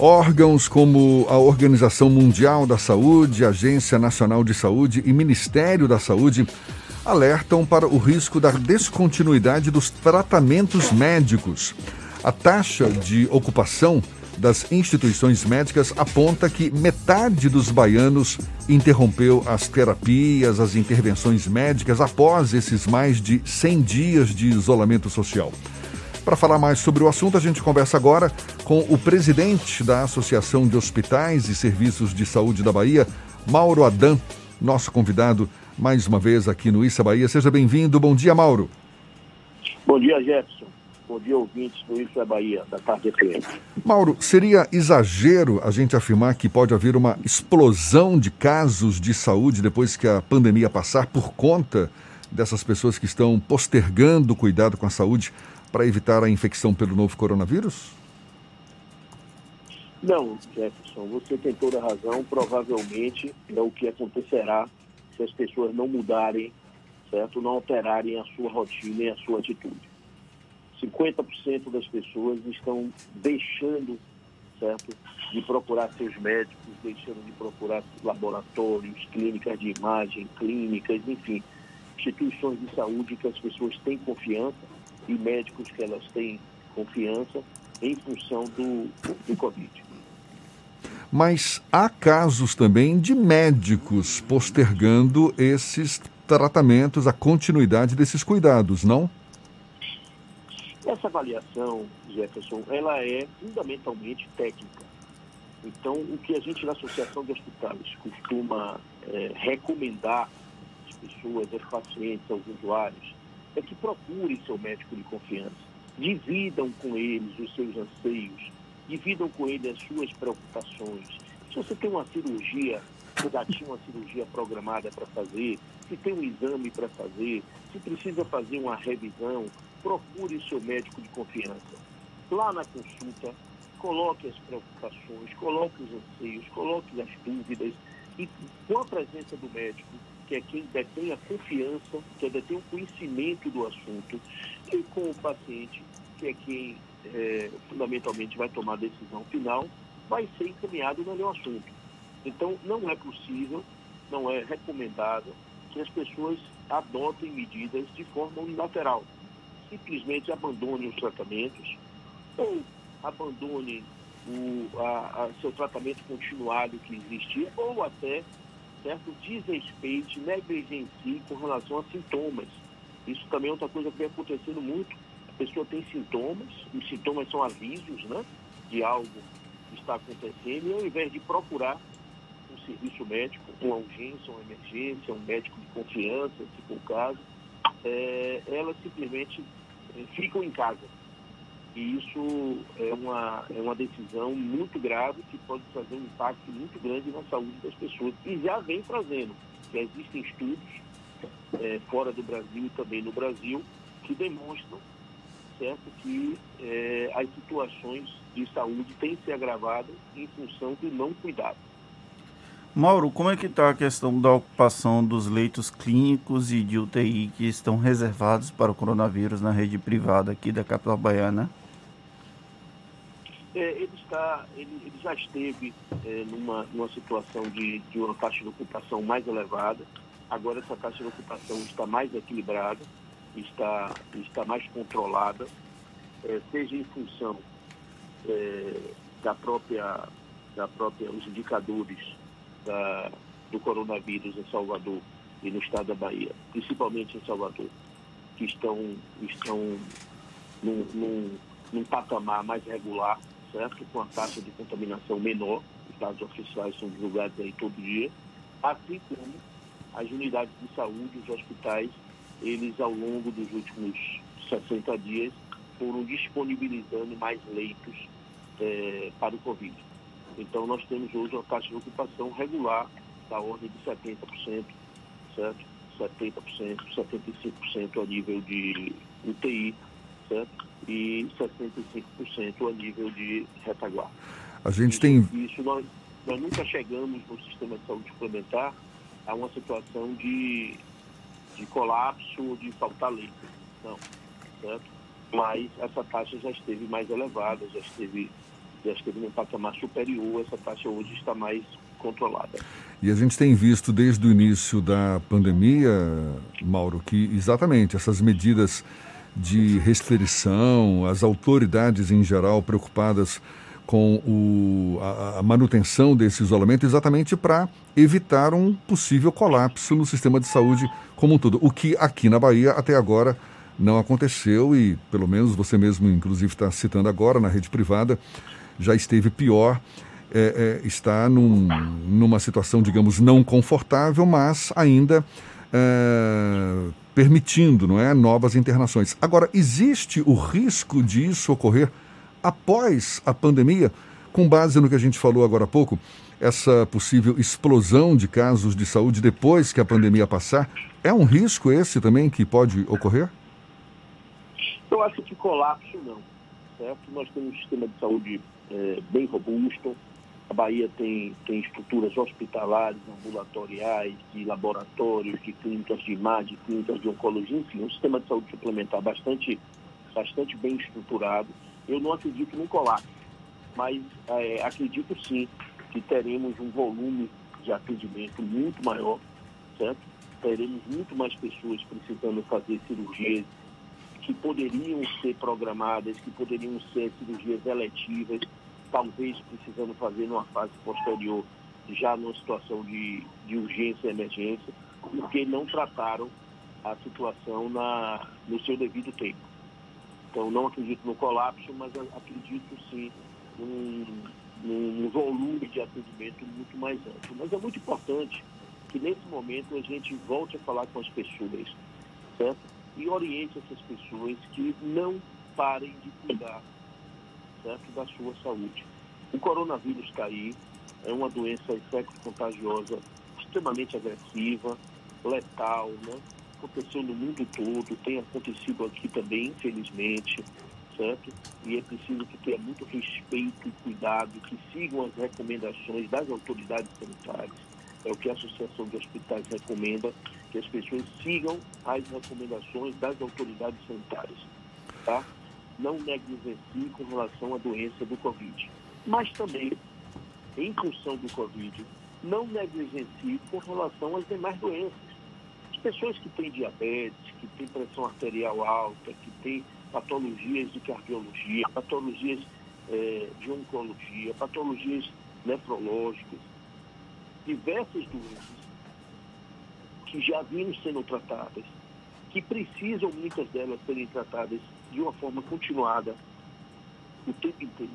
Órgãos 0.00 0.68
como 0.68 1.26
a 1.28 1.36
Organização 1.38 2.08
Mundial 2.08 2.68
da 2.68 2.78
Saúde, 2.78 3.44
Agência 3.44 3.98
Nacional 3.98 4.44
de 4.44 4.54
Saúde 4.54 5.02
e 5.04 5.12
Ministério 5.12 5.88
da 5.88 5.98
Saúde 5.98 6.46
alertam 7.04 7.66
para 7.66 7.84
o 7.84 7.98
risco 7.98 8.38
da 8.38 8.52
descontinuidade 8.52 9.72
dos 9.72 9.90
tratamentos 9.90 10.92
médicos. 10.92 11.74
A 12.22 12.30
taxa 12.30 12.88
de 12.88 13.26
ocupação 13.28 14.00
das 14.36 14.70
instituições 14.70 15.44
médicas 15.44 15.92
aponta 15.96 16.48
que 16.48 16.70
metade 16.70 17.48
dos 17.48 17.68
baianos 17.68 18.38
interrompeu 18.68 19.42
as 19.46 19.66
terapias, 19.66 20.60
as 20.60 20.76
intervenções 20.76 21.48
médicas 21.48 22.00
após 22.00 22.54
esses 22.54 22.86
mais 22.86 23.20
de 23.20 23.42
100 23.44 23.82
dias 23.82 24.28
de 24.28 24.46
isolamento 24.46 25.10
social. 25.10 25.52
Para 26.28 26.36
falar 26.36 26.58
mais 26.58 26.78
sobre 26.80 27.02
o 27.02 27.08
assunto, 27.08 27.38
a 27.38 27.40
gente 27.40 27.62
conversa 27.62 27.96
agora 27.96 28.30
com 28.62 28.80
o 28.80 28.98
presidente 28.98 29.82
da 29.82 30.02
Associação 30.02 30.68
de 30.68 30.76
Hospitais 30.76 31.48
e 31.48 31.54
Serviços 31.54 32.12
de 32.12 32.26
Saúde 32.26 32.62
da 32.62 32.70
Bahia, 32.70 33.06
Mauro 33.50 33.82
Adam, 33.82 34.20
nosso 34.60 34.92
convidado 34.92 35.48
mais 35.78 36.06
uma 36.06 36.18
vez 36.18 36.46
aqui 36.46 36.70
no 36.70 36.84
Issa 36.84 37.02
Bahia. 37.02 37.26
Seja 37.28 37.50
bem-vindo. 37.50 37.98
Bom 37.98 38.14
dia, 38.14 38.34
Mauro. 38.34 38.68
Bom 39.86 39.98
dia, 39.98 40.22
Jefferson. 40.22 40.66
Bom 41.08 41.18
dia, 41.18 41.34
ouvintes 41.34 41.82
do 41.88 41.98
Issa 41.98 42.26
Bahia, 42.26 42.62
da 42.70 42.78
tarde 42.78 43.10
FM. 43.10 43.42
Mauro, 43.82 44.14
seria 44.20 44.68
exagero 44.70 45.62
a 45.64 45.70
gente 45.70 45.96
afirmar 45.96 46.34
que 46.34 46.46
pode 46.46 46.74
haver 46.74 46.94
uma 46.94 47.18
explosão 47.24 48.18
de 48.18 48.30
casos 48.30 49.00
de 49.00 49.14
saúde 49.14 49.62
depois 49.62 49.96
que 49.96 50.06
a 50.06 50.20
pandemia 50.20 50.68
passar 50.68 51.06
por 51.06 51.32
conta 51.32 51.90
dessas 52.30 52.62
pessoas 52.62 52.98
que 52.98 53.06
estão 53.06 53.40
postergando 53.40 54.34
o 54.34 54.36
cuidado 54.36 54.76
com 54.76 54.84
a 54.84 54.90
saúde 54.90 55.32
para 55.68 55.86
evitar 55.86 56.22
a 56.24 56.28
infecção 56.28 56.74
pelo 56.74 56.96
novo 56.96 57.16
coronavírus? 57.16 57.92
Não, 60.02 60.38
Jefferson, 60.54 61.06
você 61.06 61.36
tem 61.36 61.52
toda 61.52 61.78
a 61.78 61.82
razão. 61.82 62.22
Provavelmente 62.24 63.34
é 63.54 63.60
o 63.60 63.70
que 63.70 63.88
acontecerá 63.88 64.68
se 65.16 65.22
as 65.22 65.32
pessoas 65.32 65.74
não 65.74 65.88
mudarem, 65.88 66.52
certo? 67.10 67.42
Não 67.42 67.52
alterarem 67.52 68.18
a 68.18 68.24
sua 68.36 68.50
rotina 68.50 69.04
e 69.04 69.10
a 69.10 69.16
sua 69.16 69.40
atitude. 69.40 69.88
50% 70.80 71.70
das 71.70 71.86
pessoas 71.88 72.38
estão 72.46 72.92
deixando, 73.16 73.98
certo? 74.60 74.96
De 75.32 75.42
procurar 75.42 75.92
seus 75.94 76.16
médicos, 76.18 76.56
deixando 76.82 77.24
de 77.26 77.32
procurar 77.32 77.82
laboratórios, 78.04 79.04
clínicas 79.12 79.58
de 79.58 79.74
imagem, 79.76 80.28
clínicas, 80.38 81.00
enfim, 81.08 81.42
instituições 81.98 82.60
de 82.60 82.72
saúde 82.76 83.16
que 83.16 83.26
as 83.26 83.38
pessoas 83.40 83.76
têm 83.78 83.98
confiança 83.98 84.77
e 85.08 85.14
médicos 85.14 85.68
que 85.70 85.82
elas 85.82 86.04
têm 86.12 86.38
confiança 86.74 87.42
em 87.82 87.96
função 87.96 88.44
do, 88.44 88.88
do 89.26 89.36
Covid. 89.36 89.70
Mas 91.10 91.62
há 91.72 91.88
casos 91.88 92.54
também 92.54 93.00
de 93.00 93.14
médicos 93.14 94.20
postergando 94.20 95.34
esses 95.38 96.00
tratamentos, 96.26 97.06
a 97.06 97.12
continuidade 97.12 97.96
desses 97.96 98.22
cuidados, 98.22 98.84
não? 98.84 99.08
Essa 100.84 101.06
avaliação, 101.06 101.86
Jefferson, 102.10 102.62
ela 102.68 103.02
é 103.02 103.26
fundamentalmente 103.40 104.28
técnica. 104.36 104.86
Então, 105.64 105.94
o 105.94 106.18
que 106.18 106.34
a 106.36 106.40
gente 106.40 106.64
na 106.64 106.72
Associação 106.72 107.24
de 107.24 107.32
Hospitais 107.32 107.96
costuma 108.02 108.78
é, 109.08 109.32
recomendar 109.34 110.28
às 110.88 110.96
pessoas, 110.96 111.48
aos 111.52 111.64
pacientes, 111.64 112.30
aos 112.30 112.42
usuários, 112.46 113.14
é 113.58 113.62
que 113.62 113.74
procurem 113.74 114.40
seu 114.46 114.56
médico 114.56 114.94
de 114.94 115.02
confiança, 115.04 115.56
dividam 115.98 116.70
com 116.80 116.96
eles 116.96 117.36
os 117.38 117.54
seus 117.54 117.76
anseios, 117.76 118.52
dividam 118.88 119.28
com 119.30 119.48
ele 119.48 119.68
as 119.68 119.78
suas 119.80 120.12
preocupações. 120.12 121.08
Se 121.50 121.56
você 121.56 121.74
tem 121.74 121.90
uma 121.90 122.04
cirurgia, 122.06 122.80
se 123.20 123.28
já 123.28 123.44
tinha 123.44 123.68
uma 123.68 123.78
cirurgia 123.78 124.24
programada 124.26 124.90
para 124.92 125.06
fazer, 125.06 125.58
se 125.88 125.96
tem 125.96 126.12
um 126.12 126.22
exame 126.22 126.70
para 126.70 126.88
fazer, 126.90 127.42
se 127.72 127.78
precisa 127.80 128.24
fazer 128.24 128.58
uma 128.60 128.76
revisão, 128.76 129.46
procure 129.82 130.36
o 130.36 130.42
seu 130.42 130.60
médico 130.60 131.02
de 131.02 131.08
confiança. 131.08 131.76
Lá 132.30 132.52
na 132.52 132.64
consulta, 132.64 133.34
coloque 133.78 134.28
as 134.28 134.38
preocupações, 134.38 135.34
coloque 135.38 135.82
os 135.82 135.90
anseios, 135.92 136.46
coloque 136.48 137.00
as 137.00 137.08
dúvidas 137.24 137.72
e 138.18 138.28
com 138.66 138.78
a 138.78 138.84
presença 138.84 139.36
do 139.36 139.50
médico, 139.52 139.88
que 140.28 140.34
é 140.34 140.40
quem 140.42 140.62
detém 140.72 141.10
a 141.10 141.16
confiança, 141.16 141.98
que 142.18 142.28
detém 142.28 142.58
o 142.58 142.62
conhecimento 142.70 143.50
do 143.50 143.66
assunto, 143.66 144.20
e 144.70 144.82
com 144.94 145.10
o 145.10 145.14
paciente, 145.14 145.82
que 146.18 146.28
é 146.28 146.34
quem 146.34 146.76
é, 147.06 147.50
fundamentalmente 147.68 148.36
vai 148.36 148.48
tomar 148.50 148.74
a 148.74 148.76
decisão 148.76 149.24
final, 149.24 149.66
vai 150.08 150.28
ser 150.36 150.48
encaminhado 150.48 151.02
no 151.02 151.12
melhor 151.12 151.34
assunto. 151.34 151.72
Então, 152.26 152.58
não 152.64 152.90
é 152.90 152.94
possível, 152.94 153.64
não 154.10 154.30
é 154.30 154.44
recomendado 154.44 155.34
que 155.72 155.80
as 155.80 155.88
pessoas 155.88 156.38
adotem 156.68 157.30
medidas 157.30 157.86
de 157.94 158.04
forma 158.04 158.42
unilateral. 158.42 159.04
Simplesmente 159.70 160.30
abandonem 160.30 160.90
os 160.90 160.96
tratamentos 160.96 161.76
ou 162.36 162.62
abandonem 163.02 163.82
o 164.26 164.78
a, 164.78 165.24
a 165.24 165.30
seu 165.40 165.52
tratamento 165.52 166.04
continuado 166.06 166.78
que 166.80 166.96
existia 166.96 167.50
ou 167.56 167.82
até 167.82 168.22
certo? 168.88 169.12
desrespeite, 169.20 170.18
negligencie 170.20 171.20
com 171.28 171.34
relação 171.34 171.78
a 171.78 171.84
sintomas. 171.84 172.48
Isso 173.06 173.26
também 173.28 173.50
é 173.50 173.52
outra 173.52 173.68
coisa 173.68 173.90
que 173.90 173.98
vem 173.98 174.06
acontecendo 174.06 174.62
muito. 174.62 174.96
A 175.28 175.32
pessoa 175.32 175.66
tem 175.66 175.84
sintomas, 175.92 176.48
os 176.72 176.88
sintomas 176.88 177.30
são 177.30 177.42
avisos 177.42 178.02
né, 178.04 178.24
de 178.70 178.82
algo 178.82 179.06
que 179.68 179.78
está 179.78 179.96
acontecendo, 179.96 180.68
e 180.68 180.72
ao 180.72 180.86
invés 180.86 181.12
de 181.12 181.20
procurar 181.20 181.78
um 182.50 182.58
serviço 182.64 183.04
médico, 183.04 183.44
uma 183.60 183.76
urgência, 183.76 184.32
uma 184.32 184.40
emergência, 184.40 185.12
um 185.12 185.20
médico 185.20 185.60
de 185.60 185.66
confiança, 185.68 186.34
se 186.38 186.62
for 186.66 186.76
o 186.76 186.80
caso, 186.80 187.18
é, 187.84 188.42
elas 188.46 188.76
simplesmente 188.82 189.44
é, 189.96 190.02
ficam 190.14 190.42
em 190.42 190.50
casa 190.50 190.80
e 191.78 191.96
isso 191.96 192.58
é 192.76 192.92
uma, 192.92 193.44
é 193.54 193.60
uma 193.60 193.74
decisão 193.76 194.34
muito 194.34 194.80
grave 194.80 195.22
que 195.30 195.38
pode 195.38 195.62
trazer 195.72 195.94
um 195.94 195.98
impacto 195.98 196.50
muito 196.50 196.76
grande 196.82 197.08
na 197.12 197.22
saúde 197.30 197.54
das 197.62 197.72
pessoas. 197.74 198.12
E 198.26 198.36
já 198.38 198.58
vem 198.58 198.82
trazendo. 198.82 199.32
Já 199.72 199.78
existem 199.78 200.22
estudos 200.22 200.58
é, 201.60 201.78
fora 201.88 202.10
do 202.10 202.20
Brasil 202.24 202.64
e 202.64 202.68
também 202.70 203.00
no 203.00 203.12
Brasil 203.12 203.62
que 204.02 204.12
demonstram 204.12 204.80
certo, 205.56 205.80
que 206.02 206.36
é, 206.60 207.12
as 207.14 207.32
situações 207.32 208.12
de 208.34 208.44
saúde 208.52 208.92
têm 208.98 209.16
se 209.24 209.32
agravado 209.32 209.88
em 210.16 210.26
função 210.26 210.76
do 210.80 210.90
não 210.90 211.12
cuidado. 211.14 211.58
Mauro, 212.74 213.08
como 213.08 213.30
é 213.30 213.36
que 213.36 213.46
está 213.46 213.70
a 213.70 213.74
questão 213.74 214.20
da 214.20 214.32
ocupação 214.32 215.04
dos 215.04 215.28
leitos 215.28 215.70
clínicos 215.70 216.50
e 216.50 216.64
de 216.64 216.76
UTI 216.76 217.30
que 217.36 217.46
estão 217.46 217.76
reservados 217.76 218.50
para 218.50 218.72
o 218.72 218.74
coronavírus 218.74 219.40
na 219.40 219.52
rede 219.52 219.78
privada 219.78 220.32
aqui 220.32 220.50
da 220.50 220.64
capital 220.64 220.96
baiana? 220.96 221.48
É, 223.54 223.70
ele, 223.72 223.90
está, 223.94 224.46
ele, 224.56 224.80
ele 224.84 224.98
já 225.02 225.14
esteve 225.14 225.72
é, 226.04 226.24
numa, 226.30 226.64
numa 226.64 226.88
situação 226.88 227.42
de, 227.44 227.78
de 227.78 227.98
uma 227.98 228.14
taxa 228.14 228.40
de 228.40 228.48
ocupação 228.48 229.02
mais 229.02 229.26
elevada. 229.26 229.84
Agora 230.30 230.58
essa 230.58 230.76
taxa 230.76 230.98
de 230.98 231.08
ocupação 231.08 231.56
está 231.60 231.86
mais 231.86 232.14
equilibrada, 232.14 232.80
está, 233.34 233.94
está 234.14 234.44
mais 234.44 234.66
controlada, 234.68 235.46
é, 236.24 236.40
seja 236.50 236.76
em 236.76 236.84
função 236.84 237.36
da 239.22 239.34
própria, 239.34 240.06
da 240.54 240.68
própria, 240.68 241.10
os 241.10 241.26
indicadores 241.26 241.98
da, 242.66 243.10
do 243.50 243.58
coronavírus 243.60 244.36
em 244.36 244.44
Salvador 244.50 245.00
e 245.42 245.50
no 245.50 245.58
estado 245.60 245.86
da 245.86 245.94
Bahia, 245.94 246.32
principalmente 246.52 247.16
em 247.16 247.20
Salvador, 247.24 247.68
que 248.36 248.44
estão, 248.44 248.96
estão 249.22 249.78
num, 250.62 250.84
num, 250.92 251.38
num 251.72 251.84
patamar 251.84 252.42
mais 252.44 252.62
regular 252.64 253.18
certo? 253.52 253.84
com 253.92 254.00
a 254.00 254.06
taxa 254.06 254.40
de 254.40 254.50
contaminação 254.52 255.18
menor, 255.18 255.62
os 255.90 255.98
dados 255.98 256.20
oficiais 256.22 256.78
são 256.78 256.88
divulgados 256.88 257.38
aí 257.38 257.52
todo 257.52 257.74
dia, 257.74 258.10
assim 258.62 259.00
como 259.08 259.34
as 259.94 260.10
unidades 260.10 260.52
de 260.60 260.74
saúde, 260.74 261.18
os 261.18 261.28
hospitais, 261.28 261.90
eles 262.42 262.78
ao 262.80 262.92
longo 262.92 263.30
dos 263.32 263.52
últimos 263.52 264.20
60 264.48 264.96
dias 264.98 265.32
foram 265.78 266.04
disponibilizando 266.04 267.16
mais 267.16 267.40
leitos 267.52 268.08
é, 268.60 269.10
para 269.18 269.34
o 269.34 269.38
Covid. 269.38 269.74
Então 270.36 270.66
nós 270.66 270.84
temos 270.86 271.12
hoje 271.14 271.34
uma 271.34 271.42
taxa 271.44 271.68
de 271.68 271.76
ocupação 271.76 272.30
regular 272.32 272.86
da 273.28 273.40
ordem 273.40 273.70
de 273.70 273.90
70%, 273.90 274.64
certo? 275.34 275.66
70%, 275.98 276.78
75% 276.94 278.02
a 278.02 278.06
nível 278.06 278.40
de 278.42 278.92
UTI, 279.24 279.74
certo? 280.28 280.67
E 280.88 281.28
65% 281.38 282.68
a 282.68 282.72
nível 282.72 283.10
de 283.10 283.46
retaguarda. 283.64 284.10
A 284.64 284.70
gente 284.70 284.92
isso, 284.92 285.00
tem. 285.00 285.28
Isso 285.32 285.62
nós, 285.62 285.84
nós 286.26 286.40
nunca 286.40 286.64
chegamos 286.64 287.20
no 287.28 287.40
sistema 287.42 287.76
de 287.76 287.86
saúde 287.86 288.08
suplementar 288.08 288.74
a 289.26 289.34
uma 289.34 289.48
situação 289.50 290.14
de, 290.14 290.74
de 291.56 291.66
colapso 291.66 292.42
ou 292.42 292.56
de 292.56 292.72
faltar 292.72 293.12
leite. 293.12 293.32
Não, 293.84 293.98
certo? 294.60 294.98
Mas 295.32 295.70
essa 295.78 296.02
taxa 296.04 296.38
já 296.38 296.50
esteve 296.50 296.86
mais 296.86 297.08
elevada, 297.10 297.66
já 297.72 297.80
esteve 297.80 298.30
e 298.84 298.90
acho 298.90 299.02
que 299.02 299.12
num 299.12 299.30
patamar 299.30 299.74
superior, 299.74 300.44
essa 300.46 300.56
taxa 300.56 300.88
hoje 300.88 301.12
está 301.14 301.34
mais 301.34 301.62
controlada. 301.98 302.58
E 303.02 303.10
a 303.10 303.14
gente 303.14 303.36
tem 303.36 303.54
visto 303.54 303.92
desde 303.92 304.26
o 304.26 304.30
início 304.30 304.80
da 304.80 305.20
pandemia, 305.28 305.90
Mauro, 306.62 307.02
que 307.04 307.24
exatamente 307.34 307.96
essas 307.96 308.20
medidas 308.20 308.84
de 309.38 309.78
restrição, 309.78 311.06
as 311.06 311.22
autoridades 311.22 312.10
em 312.10 312.24
geral 312.24 312.60
preocupadas 312.62 313.40
com 313.86 314.16
o, 314.16 314.98
a, 315.00 315.38
a 315.38 315.42
manutenção 315.42 316.14
desse 316.14 316.42
isolamento 316.42 316.84
exatamente 316.84 317.34
para 317.34 317.66
evitar 317.96 318.52
um 318.52 318.74
possível 318.74 319.32
colapso 319.32 319.94
no 319.94 320.04
sistema 320.04 320.38
de 320.38 320.46
saúde 320.46 320.84
como 321.16 321.34
um 321.34 321.38
todo. 321.38 321.58
O 321.62 321.70
que 321.70 321.96
aqui 321.98 322.28
na 322.28 322.38
Bahia 322.38 322.72
até 322.72 322.94
agora 322.94 323.34
não 323.78 323.98
aconteceu 323.98 324.76
e, 324.76 324.98
pelo 325.10 325.26
menos 325.26 325.54
você 325.54 325.78
mesmo, 325.78 326.08
inclusive, 326.08 326.52
está 326.52 326.70
citando 326.70 327.08
agora 327.08 327.38
na 327.40 327.48
rede 327.48 327.70
privada, 327.70 328.18
já 328.78 328.94
esteve 328.94 329.30
pior. 329.30 329.80
É, 330.30 330.82
é, 330.84 330.86
está 330.86 331.26
num, 331.26 331.66
numa 332.06 332.38
situação, 332.38 332.82
digamos, 332.82 333.18
não 333.18 333.42
confortável, 333.42 334.26
mas 334.26 334.70
ainda 334.76 335.24
é, 335.72 336.90
permitindo 337.18 337.88
não 337.88 337.98
é, 337.98 338.14
novas 338.14 338.54
internações. 338.54 339.18
Agora, 339.20 339.50
existe 339.52 340.22
o 340.24 340.34
risco 340.34 341.02
disso 341.02 341.52
ocorrer 341.52 341.90
após 342.40 343.20
a 343.26 343.34
pandemia, 343.34 343.90
com 344.32 344.48
base 344.48 344.80
no 344.80 344.88
que 344.88 344.94
a 344.94 344.98
gente 344.98 345.18
falou 345.18 345.44
agora 345.44 345.64
há 345.64 345.66
pouco, 345.66 345.98
essa 346.40 346.86
possível 346.86 347.36
explosão 347.36 348.16
de 348.16 348.28
casos 348.28 348.76
de 348.76 348.86
saúde 348.86 349.20
depois 349.20 349.72
que 349.72 349.80
a 349.80 349.84
pandemia 349.84 350.28
passar, 350.28 350.70
é 351.02 351.12
um 351.12 351.24
risco 351.24 351.72
esse 351.72 352.00
também 352.00 352.30
que 352.30 352.44
pode 352.44 352.82
ocorrer? 352.82 353.28
Eu 354.88 355.02
acho 355.02 355.20
que 355.20 355.34
colapso 355.34 355.98
não, 356.06 356.18
certo? 356.78 357.00
Nós 357.12 357.28
temos 357.34 357.52
um 357.52 357.58
sistema 357.58 357.88
de 357.88 357.98
saúde 357.98 358.40
é, 358.70 359.00
bem 359.10 359.26
robusto, 359.26 359.96
a 360.50 360.54
Bahia 360.54 360.88
tem, 360.96 361.34
tem 361.46 361.60
estruturas 361.60 362.16
hospitalares, 362.16 363.00
ambulatoriais, 363.06 364.14
de 364.32 364.44
laboratórios, 364.44 365.40
de 365.42 365.52
clínicas 365.52 366.00
de 366.00 366.12
imagem, 366.12 366.56
de 366.56 366.56
clínicas 366.64 367.00
de 367.00 367.08
oncologia, 367.08 367.58
enfim, 367.58 367.84
um 367.84 367.90
sistema 367.90 368.18
de 368.18 368.28
saúde 368.28 368.50
suplementar 368.50 369.02
bastante, 369.02 369.58
bastante 370.14 370.56
bem 370.56 370.76
estruturado. 370.76 371.48
Eu 371.86 372.00
não 372.00 372.14
acredito 372.14 372.56
num 372.56 372.66
colapso, 372.66 373.06
mas 373.76 374.02
é, 374.28 374.62
acredito 374.62 375.14
sim 375.26 375.46
que 375.90 376.00
teremos 376.00 376.58
um 376.58 376.70
volume 376.70 377.28
de 377.62 377.72
atendimento 377.72 378.40
muito 378.40 378.82
maior, 378.82 379.18
certo? 379.76 380.00
Teremos 380.40 380.80
muito 380.86 381.14
mais 381.14 381.34
pessoas 381.34 381.82
precisando 381.84 382.42
fazer 382.44 382.80
cirurgias 382.86 383.44
que 384.22 384.32
poderiam 384.32 385.02
ser 385.20 385.34
programadas, 385.36 386.18
que 386.20 386.30
poderiam 386.30 386.80
ser 386.92 387.12
cirurgias 387.18 387.64
eletivas, 387.66 388.40
talvez 388.90 389.38
precisando 389.42 389.94
fazer 389.94 390.26
numa 390.26 390.44
fase 390.46 390.72
posterior, 390.84 391.44
já 391.90 392.16
numa 392.16 392.34
situação 392.34 392.82
de, 392.82 393.22
de 393.46 393.56
urgência 393.56 394.08
emergência, 394.08 394.72
porque 395.00 395.44
não 395.44 395.66
trataram 395.66 396.28
a 396.84 396.96
situação 396.96 397.68
na, 397.68 398.26
no 398.46 398.60
seu 398.60 398.76
devido 398.76 399.12
tempo. 399.12 399.38
Então, 400.30 400.50
não 400.50 400.66
acredito 400.66 401.00
no 401.04 401.14
colapso, 401.14 401.72
mas 401.74 401.92
acredito 401.96 402.76
sim 402.90 403.10
num, 403.58 404.04
num 404.62 405.08
volume 405.08 405.66
de 405.66 405.80
atendimento 405.80 406.44
muito 406.46 406.76
mais 406.76 406.98
amplo. 407.00 407.36
Mas 407.38 407.52
é 407.52 407.56
muito 407.56 407.78
importante 407.78 408.44
que 408.90 408.98
nesse 408.98 409.26
momento 409.28 409.76
a 409.76 409.80
gente 409.80 410.14
volte 410.26 410.56
a 410.56 410.60
falar 410.60 410.86
com 410.88 411.00
as 411.00 411.08
pessoas, 411.08 411.74
certo? 412.36 412.58
E 412.96 413.08
oriente 413.08 413.58
essas 413.58 413.80
pessoas 413.82 414.36
que 414.52 414.74
não 414.82 415.20
parem 415.56 415.94
de 416.02 416.10
cuidar 416.26 416.62
da 417.94 418.06
sua 418.06 418.34
saúde. 418.42 418.84
O 419.32 419.38
coronavírus 419.38 420.04
está 420.04 420.24
aí, 420.24 420.54
é 421.04 421.12
uma 421.12 421.28
doença 421.28 421.72
infecto-contagiosa 421.72 422.98
extremamente 423.38 423.96
agressiva, 423.96 424.78
letal, 425.24 425.88
né? 426.02 426.18
Aconteceu 426.58 427.02
no 427.02 427.14
mundo 427.14 427.46
todo, 427.54 427.96
tem 428.04 428.18
acontecido 428.18 428.84
aqui 428.84 429.08
também, 429.08 429.48
infelizmente, 429.48 430.44
certo? 430.96 431.32
E 431.64 431.76
é 431.76 431.82
preciso 431.82 432.24
que 432.26 432.38
tenha 432.38 432.58
muito 432.58 432.84
respeito 432.84 433.68
e 433.68 433.72
cuidado, 433.82 434.40
que 434.40 434.58
sigam 434.72 435.04
as 435.04 435.14
recomendações 435.14 436.08
das 436.10 436.28
autoridades 436.30 436.90
sanitárias. 436.98 437.56
É 438.04 438.12
o 438.12 438.16
que 438.16 438.30
a 438.30 438.32
Associação 438.32 438.86
de 438.86 438.96
Hospitais 438.96 439.46
recomenda, 439.48 440.12
que 440.50 440.58
as 440.58 440.66
pessoas 440.66 441.04
sigam 441.22 441.60
as 441.84 442.06
recomendações 442.08 442.96
das 442.96 443.20
autoridades 443.20 443.78
sanitárias, 443.86 444.38
tá? 445.04 445.24
Não 445.78 445.98
negligencie 445.98 446.90
com 446.92 447.04
relação 447.04 447.54
à 447.54 447.58
doença 447.58 448.04
do 448.04 448.16
Covid. 448.16 448.70
Mas 449.06 449.30
também, 449.32 449.72
em 450.56 450.72
função 450.74 451.16
do 451.16 451.32
Covid, 451.32 451.86
não 452.22 452.46
negligencie 452.46 453.40
com 453.50 453.58
relação 453.58 454.16
às 454.16 454.26
demais 454.26 454.58
doenças. 454.58 455.08
As 455.70 455.76
pessoas 455.78 456.18
que 456.18 456.28
têm 456.30 456.50
diabetes, 456.50 457.34
que 457.40 457.46
têm 457.56 457.66
pressão 457.68 458.06
arterial 458.06 458.64
alta, 458.64 459.12
que 459.12 459.30
têm 459.42 459.64
patologias 459.92 460.72
de 460.72 460.80
cardiologia, 460.80 461.68
patologias 461.72 462.40
eh, 462.90 463.28
de 463.40 463.50
oncologia, 463.50 464.34
patologias 464.34 465.08
nefrológicas, 465.46 466.40
diversas 467.46 468.04
doenças 468.06 468.58
que 470.06 470.20
já 470.20 470.42
vinham 470.42 470.74
sendo 470.82 471.02
tratadas, 471.02 471.64
que 472.30 472.42
precisam 472.42 473.10
muitas 473.12 473.48
delas 473.50 473.78
serem 473.86 474.06
tratadas 474.06 474.60
de 474.92 475.00
uma 475.00 475.12
forma 475.14 475.42
continuada 475.42 476.14
o 477.26 477.32
tempo 477.32 477.62
inteiro, 477.62 477.92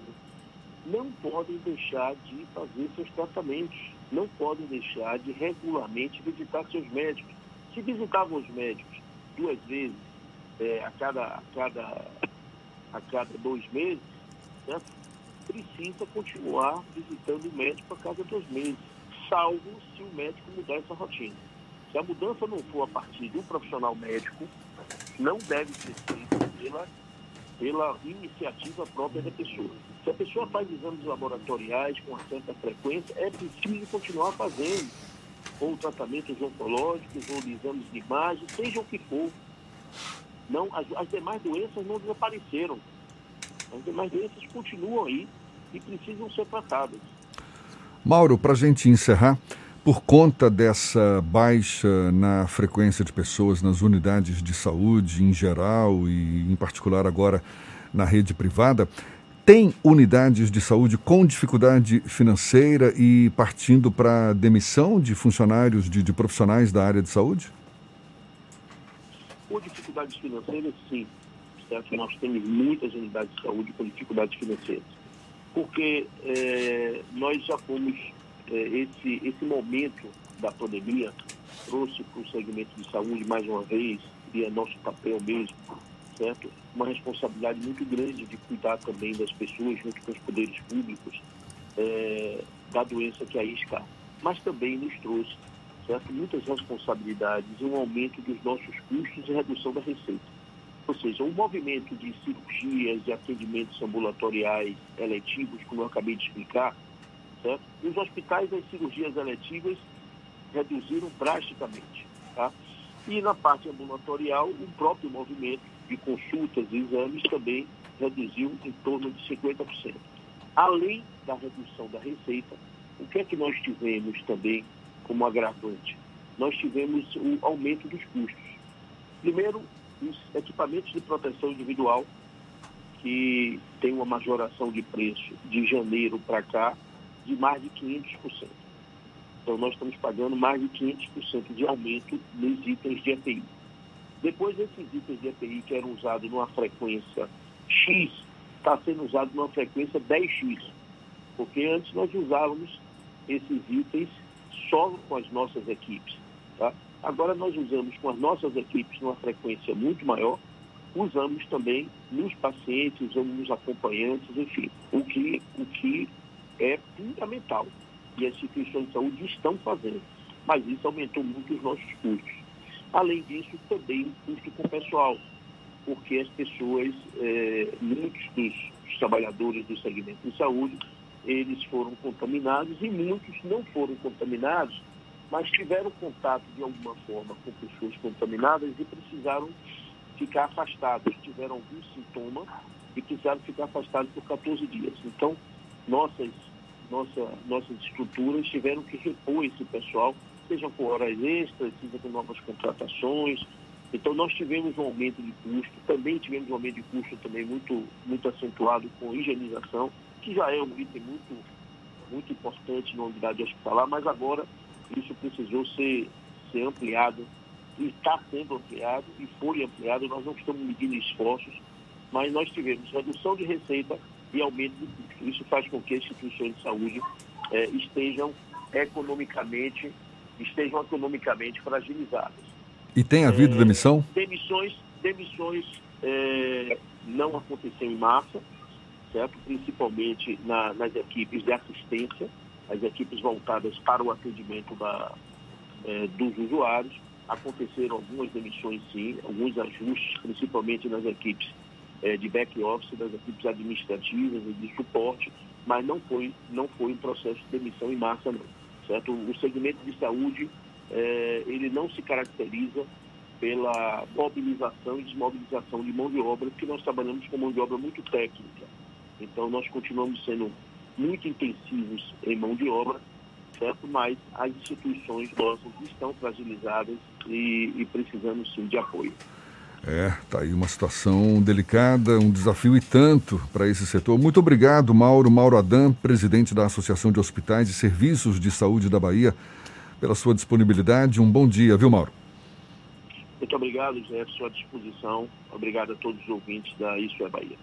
não 0.85 1.11
podem 1.11 1.57
deixar 1.57 2.15
de 2.25 2.45
fazer 2.53 2.89
seus 2.95 3.09
tratamentos, 3.11 3.77
não 4.11 4.27
podem 4.27 4.65
deixar 4.67 5.17
de 5.19 5.31
regularmente 5.31 6.21
visitar 6.21 6.65
seus 6.69 6.87
médicos. 6.91 7.33
Se 7.73 7.81
visitavam 7.81 8.39
os 8.39 8.49
médicos 8.49 9.01
duas 9.35 9.57
vezes 9.61 9.95
é, 10.59 10.83
a, 10.83 10.91
cada, 10.91 11.23
a, 11.23 11.41
cada, 11.55 12.05
a 12.93 13.01
cada 13.01 13.37
dois 13.39 13.63
meses, 13.71 14.03
né, 14.67 14.79
precisa 15.47 16.05
continuar 16.13 16.83
visitando 16.95 17.49
o 17.49 17.55
médico 17.55 17.93
a 17.93 17.97
cada 17.97 18.23
dois 18.23 18.47
meses, 18.51 18.77
salvo 19.29 19.81
se 19.95 20.03
o 20.03 20.13
médico 20.13 20.51
mudar 20.55 20.75
essa 20.75 20.93
rotina. 20.93 21.35
Se 21.91 21.97
a 21.97 22.03
mudança 22.03 22.45
não 22.47 22.59
for 22.59 22.83
a 22.83 22.87
partir 22.87 23.29
de 23.29 23.37
um 23.37 23.43
profissional 23.43 23.95
médico, 23.95 24.47
não 25.19 25.37
deve 25.37 25.73
ser 25.73 25.93
feita 25.93 26.42
pela 26.63 26.87
pela 27.59 27.95
iniciativa 28.03 28.85
própria 28.87 29.21
da 29.21 29.31
pessoa. 29.31 29.69
Se 30.03 30.09
a 30.09 30.13
pessoa 30.13 30.47
faz 30.47 30.67
exames 30.71 31.05
laboratoriais 31.05 31.97
com 32.01 32.17
certa 32.27 32.53
frequência, 32.55 33.13
é 33.17 33.29
preciso 33.29 33.85
continuar 33.91 34.31
fazendo, 34.33 34.89
ou 35.61 35.77
tratamentos 35.77 36.35
oncológicos, 36.41 37.23
ou 37.29 37.37
exames 37.37 37.85
de 37.91 37.99
imagem, 37.99 38.43
seja 38.49 38.79
o 38.79 38.83
que 38.83 38.97
for. 38.97 39.29
Não, 40.49 40.67
as, 40.75 40.85
as 40.97 41.09
demais 41.09 41.41
doenças 41.41 41.85
não 41.85 41.99
desapareceram. 41.99 42.77
As 43.73 43.85
demais 43.85 44.11
doenças 44.11 44.43
continuam 44.51 45.05
aí 45.05 45.27
e 45.73 45.79
precisam 45.79 46.29
ser 46.31 46.45
tratadas. 46.47 46.99
Mauro, 48.03 48.37
para 48.37 48.51
a 48.51 48.55
gente 48.55 48.89
encerrar, 48.89 49.37
por 49.83 50.01
conta 50.01 50.49
dessa 50.49 51.21
baixa 51.21 52.11
na 52.13 52.47
frequência 52.47 53.03
de 53.03 53.11
pessoas 53.11 53.61
nas 53.61 53.81
unidades 53.81 54.41
de 54.41 54.53
saúde 54.53 55.23
em 55.23 55.33
geral 55.33 56.07
e, 56.07 56.49
em 56.49 56.55
particular, 56.55 57.05
agora 57.05 57.43
na 57.93 58.05
rede 58.05 58.33
privada, 58.33 58.87
tem 59.45 59.73
unidades 59.83 60.49
de 60.49 60.61
saúde 60.61 60.97
com 60.97 61.25
dificuldade 61.25 61.99
financeira 62.05 62.93
e 62.97 63.29
partindo 63.31 63.91
para 63.91 64.31
demissão 64.31 65.01
de 65.01 65.13
funcionários, 65.15 65.89
de, 65.89 66.01
de, 66.01 66.13
profissionais 66.13 66.71
da 66.71 66.85
área 66.85 67.01
de 67.01 67.09
saúde? 67.09 67.51
Com 69.49 69.59
dificuldades 69.59 70.15
financeiras, 70.15 70.73
sim. 70.89 71.05
Certo? 71.67 71.93
Nós 71.93 72.15
temos 72.21 72.41
muitas 72.47 72.93
unidades 72.93 73.35
de 73.35 73.41
saúde 73.41 73.73
com 73.73 73.83
dificuldades 73.83 74.39
financeiras. 74.39 74.83
Porque 75.53 76.07
é, 76.23 77.01
nós 77.13 77.45
já 77.45 77.57
fomos 77.57 78.12
esse, 78.51 79.21
esse 79.23 79.45
momento 79.45 80.07
da 80.39 80.51
pandemia 80.51 81.13
trouxe 81.65 82.03
para 82.03 82.21
o 82.21 82.27
segmento 82.27 82.69
de 82.75 82.89
saúde, 82.91 83.25
mais 83.25 83.47
uma 83.47 83.61
vez, 83.63 84.01
e 84.33 84.43
é 84.43 84.49
nosso 84.49 84.77
papel 84.79 85.19
mesmo, 85.21 85.55
certo? 86.17 86.49
Uma 86.75 86.87
responsabilidade 86.87 87.59
muito 87.61 87.85
grande 87.85 88.25
de 88.25 88.37
cuidar 88.37 88.77
também 88.79 89.13
das 89.13 89.31
pessoas, 89.31 89.79
junto 89.79 90.01
com 90.01 90.11
os 90.11 90.17
poderes 90.19 90.57
públicos, 90.67 91.21
é, 91.77 92.43
da 92.71 92.83
doença 92.83 93.25
que 93.25 93.37
aí 93.37 93.53
está. 93.53 93.81
Mas 94.21 94.39
também 94.39 94.77
nos 94.77 94.93
trouxe, 94.99 95.35
certo? 95.87 96.11
Muitas 96.11 96.43
responsabilidades 96.43 97.49
e 97.59 97.63
um 97.63 97.75
aumento 97.75 98.21
dos 98.21 98.41
nossos 98.43 98.75
custos 98.89 99.27
e 99.27 99.31
redução 99.31 99.71
da 99.71 99.81
receita. 99.81 100.33
Ou 100.87 100.95
seja, 100.95 101.23
um 101.23 101.31
movimento 101.31 101.95
de 101.95 102.13
cirurgias, 102.25 103.03
de 103.05 103.13
atendimentos 103.13 103.81
ambulatoriais 103.81 104.75
eletivos, 104.97 105.61
como 105.67 105.81
eu 105.81 105.85
acabei 105.85 106.15
de 106.15 106.25
explicar, 106.25 106.75
Certo? 107.43 107.61
Nos 107.83 107.97
hospitais, 107.97 108.51
as 108.53 108.63
cirurgias 108.69 109.15
eletivas 109.17 109.77
reduziram 110.53 111.11
drasticamente. 111.19 112.07
Tá? 112.33 112.51
E 113.07 113.21
na 113.21 113.33
parte 113.33 113.67
ambulatorial, 113.67 114.47
o 114.47 114.67
próprio 114.77 115.09
movimento 115.09 115.61
de 115.89 115.97
consultas 115.97 116.65
e 116.71 116.77
exames 116.77 117.21
também 117.23 117.67
reduziu 117.99 118.53
em 118.63 118.71
torno 118.83 119.11
de 119.11 119.35
50%. 119.35 119.93
Além 120.55 121.03
da 121.27 121.35
redução 121.35 121.87
da 121.89 121.99
receita, 121.99 122.55
o 122.99 123.05
que 123.07 123.19
é 123.19 123.23
que 123.25 123.35
nós 123.35 123.55
tivemos 123.61 124.21
também 124.23 124.63
como 125.03 125.25
agravante? 125.25 125.97
Nós 126.37 126.55
tivemos 126.55 127.13
o 127.15 127.37
aumento 127.41 127.87
dos 127.89 128.03
custos. 128.05 128.53
Primeiro, 129.21 129.61
os 130.01 130.17
equipamentos 130.33 130.91
de 130.93 131.01
proteção 131.01 131.51
individual, 131.51 132.05
que 133.01 133.59
tem 133.81 133.91
uma 133.91 134.05
majoração 134.05 134.71
de 134.71 134.81
preço 134.81 135.33
de 135.45 135.65
janeiro 135.65 136.17
para 136.19 136.41
cá 136.41 136.77
de 137.25 137.35
mais 137.35 137.61
de 137.61 137.69
500%. 137.69 138.47
Então, 139.41 139.57
nós 139.57 139.73
estamos 139.73 139.95
pagando 139.97 140.35
mais 140.35 140.61
de 140.61 140.69
500% 140.69 141.55
de 141.55 141.67
aumento 141.67 142.19
nos 142.35 142.65
itens 142.65 143.03
de 143.03 143.11
EPI. 143.11 143.43
Depois, 144.21 144.57
esses 144.57 144.93
itens 144.93 145.19
de 145.21 145.27
EPI 145.27 145.63
que 145.67 145.75
eram 145.75 145.91
usados 145.91 146.29
numa 146.31 146.47
frequência 146.47 147.27
X, 147.67 148.11
está 148.57 148.77
sendo 148.77 149.03
usado 149.03 149.31
numa 149.33 149.49
frequência 149.49 149.99
10X. 149.99 150.61
Porque 151.35 151.65
antes 151.65 151.93
nós 151.93 152.13
usávamos 152.13 152.79
esses 153.27 153.61
itens 153.69 154.09
só 154.69 154.89
com 155.09 155.17
as 155.17 155.29
nossas 155.31 155.67
equipes. 155.67 156.15
Tá? 156.57 156.73
Agora 157.01 157.35
nós 157.35 157.55
usamos 157.57 157.95
com 157.97 158.09
as 158.09 158.17
nossas 158.17 158.55
equipes 158.55 158.99
numa 159.01 159.15
frequência 159.15 159.75
muito 159.75 160.05
maior, 160.05 160.39
usamos 160.95 161.45
também 161.47 161.89
nos 162.11 162.33
pacientes, 162.35 163.09
usamos 163.09 163.39
nos 163.39 163.51
acompanhantes, 163.51 164.37
enfim, 164.37 164.69
o 164.91 165.03
que, 165.03 165.41
o 165.57 165.65
que 165.65 166.07
é 166.59 166.79
fundamental 166.95 167.67
e 168.17 168.27
as 168.27 168.33
instituições 168.35 168.87
de 168.87 168.93
saúde 168.93 169.25
estão 169.25 169.57
fazendo. 169.59 170.01
Mas 170.45 170.65
isso 170.67 170.85
aumentou 170.85 171.23
muito 171.23 171.53
os 171.53 171.61
nossos 171.61 171.93
custos. 172.01 172.33
Além 172.91 173.21
disso, 173.23 173.57
também 173.69 174.03
o 174.03 174.13
custo 174.25 174.51
com 174.51 174.63
o 174.63 174.69
pessoal, 174.69 175.17
porque 175.85 176.19
as 176.19 176.27
pessoas, 176.29 176.93
é, 177.17 177.69
muitos 177.81 178.21
dos 178.35 178.53
trabalhadores 178.99 179.65
do 179.65 179.77
segmento 179.79 180.29
de 180.29 180.37
saúde, 180.37 180.77
eles 181.25 181.63
foram 181.65 181.95
contaminados 181.95 182.75
e 182.81 182.89
muitos 182.89 183.35
não 183.43 183.63
foram 183.65 183.95
contaminados, 183.95 184.79
mas 185.31 185.49
tiveram 185.49 185.89
contato 185.91 186.43
de 186.55 186.61
alguma 186.61 186.95
forma 187.07 187.35
com 187.43 187.51
pessoas 187.53 187.95
contaminadas 187.97 188.69
e 188.77 188.85
precisaram 188.85 189.49
ficar 190.17 190.45
afastados, 190.45 191.15
tiveram 191.23 191.55
algum 191.55 191.81
sintoma 191.95 192.45
e 192.95 193.01
precisaram 193.01 193.39
ficar 193.39 193.63
afastados 193.63 194.11
por 194.11 194.23
14 194.23 194.67
dias. 194.67 194.93
Então, 195.03 195.35
nossas, 195.87 196.29
nossa, 196.89 197.29
nossas 197.47 197.77
estruturas 197.81 198.45
tiveram 198.47 198.83
que 198.83 198.97
repor 198.97 199.45
esse 199.45 199.63
pessoal, 199.65 200.15
seja 200.47 200.69
com 200.71 200.85
horas 200.85 201.21
extras, 201.21 201.73
seja 201.81 201.97
com 201.99 202.09
novas 202.09 202.39
contratações. 202.41 203.41
Então, 203.93 204.13
nós 204.13 204.33
tivemos 204.33 204.77
um 204.77 204.83
aumento 204.83 205.21
de 205.21 205.31
custo, 205.43 205.73
também 205.85 206.17
tivemos 206.17 206.49
um 206.49 206.53
aumento 206.53 206.75
de 206.75 206.83
custo 206.83 207.15
também 207.17 207.45
muito, 207.45 207.83
muito 208.05 208.27
acentuado 208.27 208.89
com 208.99 209.13
higienização, 209.13 209.91
que 210.21 210.33
já 210.33 210.51
é 210.51 210.61
um 210.61 210.79
item 210.79 211.01
muito, 211.01 211.37
muito 212.11 212.31
importante 212.31 212.95
na 212.97 213.03
unidade 213.03 213.43
hospitalar, 213.43 213.87
mas 213.87 214.05
agora 214.07 214.45
isso 214.97 215.13
precisou 215.15 215.65
ser, 215.67 216.09
ser 216.51 216.67
ampliado 216.67 217.25
e 217.77 217.85
está 217.87 218.19
sendo 218.31 218.55
ampliado 218.55 219.05
e 219.19 219.27
foi 219.39 219.63
ampliado. 219.63 220.07
Nós 220.07 220.25
não 220.25 220.33
estamos 220.33 220.61
medindo 220.61 220.95
esforços, 220.95 221.53
mas 222.11 222.31
nós 222.31 222.49
tivemos 222.49 222.89
redução 222.91 223.35
de 223.35 223.43
receita 223.43 223.99
e 224.33 224.41
aumento 224.41 224.73
de 224.79 224.87
custo. 224.87 225.29
Isso 225.29 225.43
faz 225.45 225.67
com 225.69 225.81
que 225.81 225.95
as 225.95 226.03
instituições 226.03 226.55
de 226.55 226.61
saúde 226.63 227.01
eh, 227.51 227.69
estejam 227.73 228.33
economicamente 228.73 229.91
estejam 230.39 230.81
economicamente 230.81 231.61
fragilizadas. 231.61 232.43
E 232.95 233.03
tem 233.03 233.25
havido 233.25 233.55
é, 233.55 233.57
demissão? 233.59 234.05
Demissões, 234.13 234.75
demissões 235.01 235.65
é, 236.01 236.77
não 237.05 237.35
aconteceram 237.37 237.91
em 237.91 237.95
massa, 237.95 238.41
certo? 239.11 239.37
Principalmente 239.45 240.39
na, 240.45 240.73
nas 240.73 240.95
equipes 240.95 241.43
de 241.43 241.51
assistência, 241.51 242.29
as 242.69 242.81
equipes 242.83 243.19
voltadas 243.19 243.77
para 243.79 244.03
o 244.03 244.11
atendimento 244.11 244.75
da, 244.75 245.11
é, 245.85 246.07
dos 246.07 246.37
usuários. 246.37 246.93
Aconteceram 247.27 247.95
algumas 247.95 248.29
demissões, 248.31 248.81
sim, 248.91 249.17
alguns 249.23 249.57
ajustes, 249.57 250.19
principalmente 250.21 250.89
nas 250.89 251.05
equipes 251.05 251.49
é, 252.03 252.17
de 252.17 252.29
back-office, 252.29 252.99
das 252.99 253.13
equipes 253.13 253.45
administrativas 253.45 254.43
e 254.45 254.53
de 254.53 254.75
suporte, 254.75 255.31
mas 255.65 255.85
não 255.85 255.99
foi, 256.01 256.33
não 256.49 256.67
foi 256.67 256.91
um 256.91 256.97
processo 256.97 257.39
de 257.39 257.57
demissão 257.57 257.91
em 257.91 257.95
massa, 257.95 258.31
não. 258.31 258.41
Certo? 258.85 259.13
O 259.13 259.33
segmento 259.39 259.79
de 259.85 259.97
saúde, 259.97 260.49
é, 260.91 261.43
ele 261.47 261.69
não 261.69 261.89
se 261.89 262.01
caracteriza 262.01 262.85
pela 263.39 264.05
mobilização 264.15 264.99
e 264.99 265.03
desmobilização 265.03 265.81
de 265.81 265.93
mão 265.93 266.11
de 266.11 266.19
obra, 266.19 266.49
porque 266.49 266.65
nós 266.65 266.83
trabalhamos 266.83 267.25
com 267.27 267.37
mão 267.37 267.51
de 267.51 267.59
obra 267.59 267.77
muito 267.77 268.01
técnica. 268.03 268.65
Então, 269.19 269.49
nós 269.49 269.67
continuamos 269.69 270.23
sendo 270.25 270.51
muito 270.97 271.27
intensivos 271.27 272.13
em 272.25 272.35
mão 272.35 272.55
de 272.55 272.67
obra, 272.67 272.99
certo? 273.57 273.87
Mas 273.87 274.17
as 274.35 274.51
instituições 274.55 275.31
nossas 275.37 275.71
estão 275.83 276.13
fragilizadas 276.15 276.97
e, 277.27 277.73
e 277.77 277.85
precisando 277.85 278.45
sim 278.49 278.67
de 278.67 278.77
apoio. 278.77 279.13
É, 279.85 280.13
tá 280.29 280.39
aí 280.39 280.53
uma 280.53 280.67
situação 280.67 281.41
delicada, 281.41 282.17
um 282.17 282.31
desafio 282.31 282.77
e 282.77 282.79
tanto 282.79 283.41
para 283.51 283.67
esse 283.67 283.85
setor. 283.85 284.17
Muito 284.17 284.39
obrigado, 284.39 284.93
Mauro, 284.93 285.29
Mauro 285.29 285.57
Adam, 285.57 285.91
presidente 285.91 286.55
da 286.55 286.65
Associação 286.65 287.11
de 287.11 287.19
Hospitais 287.19 287.67
e 287.67 287.73
Serviços 287.73 288.39
de 288.39 288.49
Saúde 288.49 288.89
da 288.89 288.97
Bahia, 288.97 289.35
pela 289.99 290.15
sua 290.15 290.33
disponibilidade. 290.33 291.19
Um 291.19 291.29
bom 291.29 291.45
dia, 291.45 291.75
viu, 291.75 291.89
Mauro? 291.89 292.11
Muito 293.39 293.55
obrigado, 293.57 293.99
Jefferson, 294.05 294.45
à 294.45 294.49
disposição. 294.49 295.27
Obrigado 295.51 295.91
a 295.91 295.95
todos 295.95 296.21
os 296.23 296.29
ouvintes 296.29 296.73
da 296.79 296.97
Isso 296.97 297.21
é 297.21 297.27
Bahia. 297.27 297.57